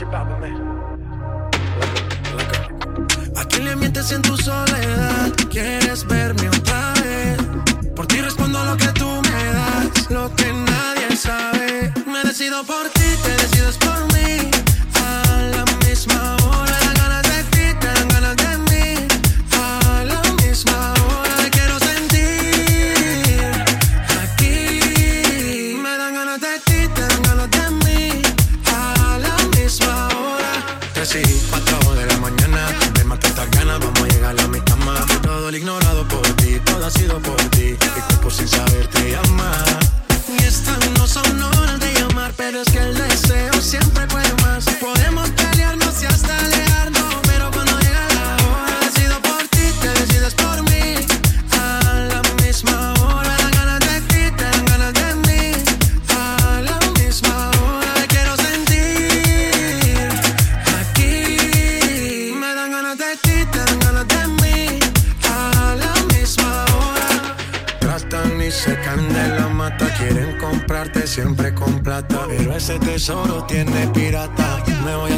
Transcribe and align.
¿A 0.00 0.04
quién 3.48 3.64
le 3.64 3.74
mientes 3.74 4.12
en 4.12 4.22
tu 4.22 4.36
soledad? 4.36 5.32
¿Quieres 5.50 6.06
verme 6.06 6.48
otra 6.48 6.94
vez? 7.02 7.36
Por 7.96 8.06
ti 8.06 8.20
respondo 8.20 8.64
lo 8.64 8.76
que 8.76 8.86
tú 8.92 9.08
me 9.08 9.44
das, 9.52 10.08
lo 10.10 10.32
que 10.36 10.52
nadie 10.52 11.16
sabe. 11.16 11.92
Me 12.06 12.22
decido 12.22 12.62
por 12.62 12.88
ti, 12.90 12.97
por 37.16 37.36
ti. 37.50 37.70
Mi 37.70 38.02
cuerpo 38.02 38.30
sin 38.30 38.48
saber 38.48 38.86
te 38.88 39.10
llama. 39.12 39.67
Ese 72.68 72.78
tesoro 72.80 73.44
tiene 73.44 73.86
pirata, 73.94 74.62
me 74.84 74.94
voy 74.94 75.12
a 75.12 75.17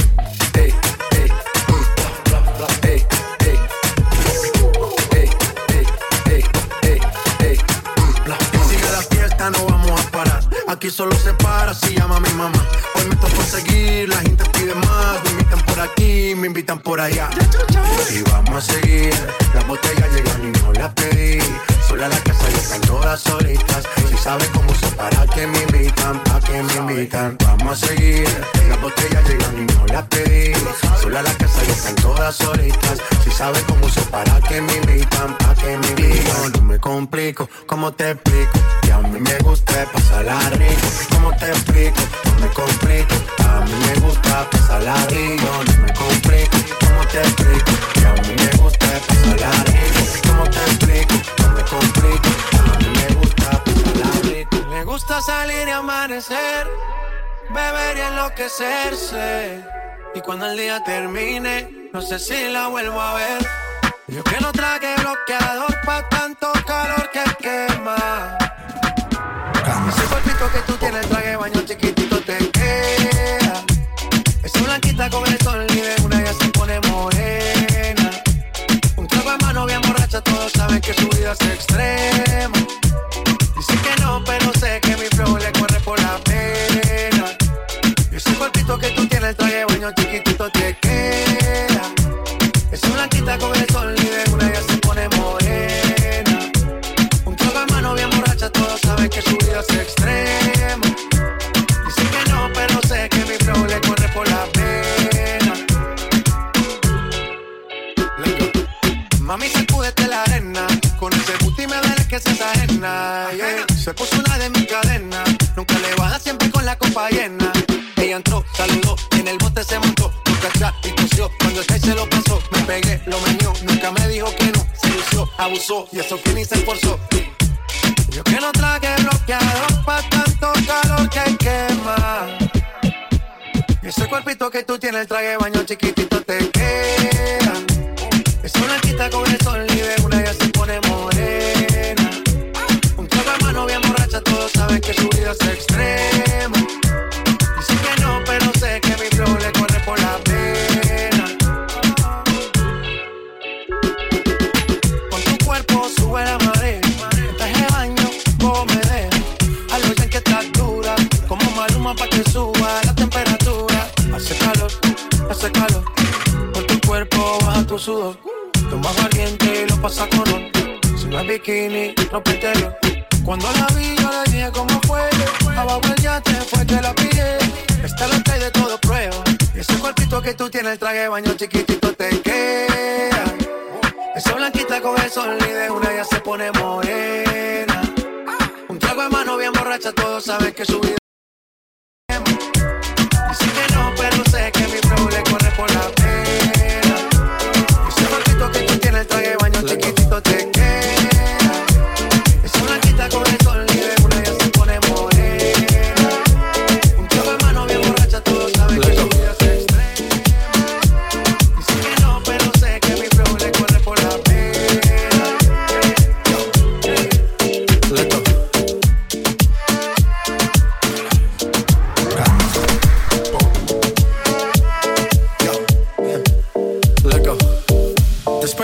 Aquí 10.81 10.89
solo 10.89 11.15
se 11.15 11.31
para 11.35 11.75
si 11.75 11.93
llama 11.93 12.19
mi 12.19 12.33
mamá. 12.33 12.67
Hoy 12.95 13.05
me 13.07 13.15
tocó 13.17 13.43
seguir, 13.43 14.09
la 14.09 14.17
gente 14.17 14.43
pide 14.45 14.73
más. 14.73 15.23
Me 15.25 15.29
invitan 15.29 15.59
por 15.59 15.79
aquí, 15.79 16.33
me 16.35 16.47
invitan 16.47 16.79
por 16.79 16.99
allá. 16.99 17.29
Y 18.09 18.23
vamos 18.23 18.67
a 18.67 18.73
seguir. 18.73 19.13
Las 19.53 19.67
botellas 19.67 20.11
llegan 20.11 20.43
y 20.43 20.59
no 20.59 20.73
las 20.73 20.91
pedí. 20.95 21.37
Sola 21.87 22.07
la 22.07 22.17
casa 22.23 22.49
y 22.49 22.55
están 22.55 22.81
todas 22.81 23.21
solitas. 23.21 23.83
Si 24.09 24.17
saben 24.17 24.49
cómo 24.55 24.73
se 24.73 24.87
para 24.95 25.27
que 25.27 25.45
me 25.45 25.61
invitan, 25.61 26.19
pa' 26.23 26.39
que 26.39 26.63
me 26.63 26.73
invitan. 26.73 27.37
Vamos 27.45 27.83
a 27.83 27.87
seguir. 27.87 28.27
Las 28.67 28.81
botellas 28.81 29.23
llegan 29.29 29.59
y 29.59 29.73
no 29.73 29.85
las 29.85 30.07
pedí. 30.07 30.51
Sola 31.11 31.23
la 31.23 31.37
casa 31.37 31.61
y 31.67 31.71
están 31.71 31.95
todas 31.95 32.35
solitas. 32.37 32.99
Si 33.21 33.31
saben 33.31 33.61
cómo 33.65 33.89
se 33.89 33.99
para 34.03 34.39
que 34.39 34.61
me 34.61 34.77
invitan, 34.77 35.37
pa' 35.39 35.53
que 35.55 35.77
me 35.77 35.87
invitan. 35.87 36.53
No 36.53 36.61
me 36.61 36.79
complico, 36.79 37.49
¿cómo 37.67 37.91
te 37.91 38.11
explico? 38.11 38.57
Que 38.81 38.93
a 38.93 38.99
mí 38.99 39.19
me 39.19 39.37
gusta 39.39 39.85
pasarla 39.91 40.39
rico. 40.51 40.87
¿Cómo 41.09 41.35
te 41.35 41.47
explico? 41.47 41.99
No 42.23 42.39
me 42.39 42.47
complico. 42.53 43.15
A 43.43 43.59
mí 43.59 43.73
me 43.87 43.99
gusta 43.99 44.49
pasarla 44.51 44.95
rico. 45.07 45.51
No 45.65 45.81
me 45.83 45.93
complico, 45.93 46.57
¿cómo 46.79 47.05
te 47.07 47.19
explico? 47.19 47.71
Que 47.93 48.05
a 48.05 48.13
mí 48.13 48.33
me 48.37 48.57
gusta 48.63 48.87
pasarla 49.05 49.51
rico. 49.65 50.01
¿Cómo 50.29 50.43
te 50.49 50.59
explico? 50.59 51.15
No 51.39 51.49
me 51.55 51.63
complico. 51.65 52.29
A 52.71 52.77
mí 52.79 52.87
me 52.87 53.07
gusta 53.15 53.63
pasarla 53.65 54.11
rico. 54.23 54.57
Me 54.69 54.85
gusta 54.85 55.21
salir 55.21 55.67
y 55.67 55.71
amanecer, 55.71 56.67
beber 57.49 57.97
y 57.97 57.99
enloquecerse. 57.99 59.81
Y 60.13 60.19
cuando 60.21 60.45
el 60.45 60.57
día 60.57 60.83
termine, 60.83 61.89
no 61.93 62.01
sé 62.01 62.19
si 62.19 62.49
la 62.49 62.67
vuelvo 62.67 62.99
a 62.99 63.13
ver. 63.15 63.47
Yo 64.07 64.23
que 64.23 64.39
no 64.41 64.51
traje 64.51 64.93
bloqueador 64.97 65.73
pa' 65.85 66.09
tanto 66.09 66.51
calor 66.65 67.09
que 67.11 67.23
quema. 67.39 68.37
Ese 69.87 70.03
cuerpito 70.07 70.51
que 70.51 70.59
tú 70.67 70.73
tienes, 70.73 71.07
traje 71.07 71.35
baño 71.37 71.61
chiquitito 71.61 72.00
ese 88.31 88.37
cuerpito 88.37 88.77
que 88.77 88.89
tú 88.91 89.07
tienes, 89.07 89.29
el 89.29 89.35
traje 89.35 89.65
baño 89.65 89.91
chiquitito 89.95 90.49
te 90.51 90.77
queda. 90.81 91.81
Esa 92.71 92.89
blanquita 92.89 93.37
con 93.37 93.55
el 93.55 93.67
sol 93.69 93.95
y 93.97 94.03
de 94.03 94.33
una 94.33 94.53
ya 94.53 94.61
se 94.61 94.77
pone 94.77 95.09
morena. 95.17 96.39
Un 97.25 97.35
trago 97.35 97.59
de 97.59 97.65
mano 97.71 97.93
bien 97.93 98.09
borracha, 98.09 98.49
todos 98.49 98.79
saben 98.81 99.09
que 99.09 99.21
su 99.21 99.37
vida 99.37 99.61
es 99.67 99.75
extrema. 99.75 100.87
Dice 101.85 102.03
que 102.11 102.31
no, 102.31 102.49
pero 102.53 102.81
sé 102.87 103.09
que 103.09 103.19
mi 103.19 103.37
flow 103.43 103.65
le 103.65 103.81
corre 103.81 104.07
por 104.09 104.27
la 104.29 104.45
pena. 104.53 105.53
Mami, 109.19 109.47
sacúdete 109.49 110.07
la 110.07 110.23
arena. 110.23 110.67
Con 110.99 111.11
ese 111.13 111.33
booty 111.43 111.67
me 111.67 111.75
duele 111.77 112.07
que 112.07 112.19
se 112.19 112.31
ajena. 112.43 113.29
yeah. 113.35 113.65
Se 113.75 113.93
puso 113.93 114.15
una 114.19 114.37
de 114.37 114.49
mis 114.51 114.67
cadenas. 114.67 115.29
Nunca 115.55 115.77
le 115.79 115.95
baja 115.95 116.19
siempre 116.19 116.49
con 116.51 116.65
la 116.65 116.77
copa 116.77 117.09
llena. 117.09 117.51
Entró, 118.11 118.43
saludó, 118.53 118.97
y 119.15 119.21
en 119.21 119.27
el 119.29 119.37
bote 119.37 119.63
se 119.63 119.79
montó. 119.79 120.11
Nunca 120.25 120.49
atrás 120.49 120.73
y 120.83 120.89
tosió. 120.89 121.31
Cuando 121.39 121.61
el 121.61 121.65
se 121.65 121.95
lo 121.95 122.09
pasó, 122.09 122.41
me 122.51 122.59
pegué, 122.63 123.01
lo 123.05 123.17
menió. 123.21 123.53
Nunca 123.63 123.91
me 123.91 124.07
dijo 124.09 124.27
que 124.35 124.47
no. 124.47 124.67
Se 124.81 124.89
lució, 124.89 125.29
abusó, 125.37 125.87
y 125.93 125.99
eso 125.99 126.21
que 126.21 126.33
ni 126.33 126.43
se 126.43 126.55
esforzó. 126.55 126.99
Yo 128.09 128.21
que 128.25 128.39
no 128.41 128.51
traje 128.51 128.93
bloqueador 129.01 129.85
pa' 129.85 130.01
tanto 130.09 130.51
calor 130.67 131.09
que 131.09 131.37
quema. 131.37 132.27
Ese 133.81 134.05
cuerpito 134.07 134.51
que 134.51 134.63
tú 134.63 134.77
tienes, 134.77 135.01
el 135.01 135.07
traje 135.07 135.37
baño 135.37 135.63
chiquitito 135.63 136.21
te 136.21 136.49
queda. 136.49 137.53
Esa 138.43 138.59
blanquita 138.59 139.07
blanquita 139.07 139.09
con 139.09 139.31
el 139.31 139.39
sol 139.41 139.65
y 139.69 139.75
de 139.75 139.95
una 140.03 140.21
ya 140.21 140.33
se 140.33 140.49
pone 140.49 140.81
morena. 140.81 142.11
Un 142.97 143.07
trago 143.07 143.31
de 143.31 143.43
mano 143.45 143.65
bien 143.65 143.81
borracha, 143.81 144.19
todos 144.21 144.51
saben 144.51 144.81
que 144.81 144.93
su 144.93 145.07
vida 145.07 145.31
es 145.31 145.47
extrema. 145.47 145.80
Hace. 165.31 165.51
Con 166.53 166.67
tu 166.67 166.87
cuerpo 166.87 167.39
baja 167.45 167.65
tu 167.65 167.79
sudor. 167.79 168.17
Toma 168.69 168.89
valiente 169.01 169.63
y 169.63 169.69
lo 169.69 169.81
pasa 169.81 170.07
con. 170.09 170.25
Si 170.97 171.07
no 171.07 171.19
es 171.19 171.27
bikini, 171.27 171.95
no 172.11 172.21
pételo. 172.21 172.75
Cuando 173.23 173.47
la 173.53 173.67
vi, 173.75 173.95
yo 173.95 174.09
le 174.11 174.31
dije 174.31 174.51
cómo 174.53 174.81
fue. 174.87 175.01
Abajo 175.55 175.81
el 175.83 176.01
yate 176.01 176.33
fue 176.33 176.65
que 176.65 176.81
la 176.81 176.93
pillé. 176.93 177.37
Esta 177.83 178.37
y 178.37 178.39
de 178.39 178.51
todo 178.51 178.77
prueba. 178.79 179.23
Ese 179.55 179.73
cuerpito 179.75 180.21
que 180.21 180.33
tú 180.33 180.49
tienes, 180.49 180.73
el 180.73 180.79
traje 180.79 181.07
baño 181.07 181.33
chiquitito 181.33 181.93
te 181.93 182.09
queda. 182.21 183.23
Esa 184.15 184.33
blanquita 184.33 184.81
con 184.81 184.99
el 185.01 185.09
sol 185.09 185.37
y 185.39 185.51
de 185.51 185.69
una 185.69 185.93
ya 185.93 186.03
se 186.03 186.19
pone 186.19 186.51
morena. 186.51 187.81
Un 188.67 188.79
trago 188.79 189.03
de 189.03 189.09
mano 189.09 189.37
bien 189.37 189.53
borracha, 189.53 189.91
todos 189.93 190.25
saben 190.25 190.53
que 190.53 190.65
su 190.65 190.79
vida. 190.79 191.00
Que 193.61 193.73
no, 193.75 193.93
pero 193.95 194.23
sé 194.31 194.51
que 194.53 194.67
mi 194.67 194.77
flow 194.79 195.09
le 195.09 195.21
corre 195.23 195.51
por 195.55 195.71
la 195.71 195.87
pena. 195.91 196.95
Ese 197.89 198.05
cuerpito 198.05 198.51
que 198.51 198.59
tú 198.61 198.77
tienes, 198.79 199.01
el 199.01 199.07
traje 199.07 199.29
de 199.29 199.37
baño 199.37 199.61
chiquitito 199.61 200.21
te 200.21 200.49
queda. 200.49 201.00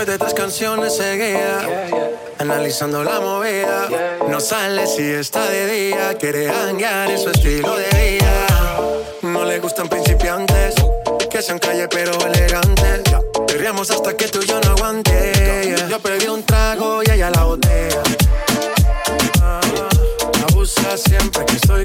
De 0.08 0.18
tres 0.18 0.32
canciones 0.32 0.96
seguía 0.96 1.60
analizando 2.38 3.04
la 3.04 3.20
movida. 3.20 3.88
No 4.26 4.40
sale 4.40 4.86
si 4.86 5.02
está 5.02 5.44
de 5.50 5.66
día, 5.66 6.14
quiere 6.18 6.48
hanguear 6.48 7.10
en 7.10 7.18
su 7.18 7.28
estilo 7.28 7.76
de 7.76 7.88
vida. 7.90 8.46
No 9.20 9.44
le 9.44 9.60
gustan 9.60 9.86
principiantes, 9.86 10.76
que 11.30 11.42
sean 11.42 11.58
calle 11.58 11.88
pero 11.88 12.12
elegantes. 12.26 13.02
Perreamos 13.46 13.90
hasta 13.90 14.16
que 14.16 14.28
tú 14.28 14.40
y 14.40 14.46
yo 14.46 14.58
no 14.60 14.70
aguante. 14.70 15.76
Yo 15.90 15.98
pedí 16.00 16.26
un 16.26 16.42
trago 16.42 17.02
y 17.02 17.10
ella 17.10 17.30
la 17.30 17.44
botella. 17.44 18.02
Ah, 19.42 19.60
Abusa 20.50 20.96
siempre 20.96 21.44
que 21.44 21.56
estoy 21.56 21.84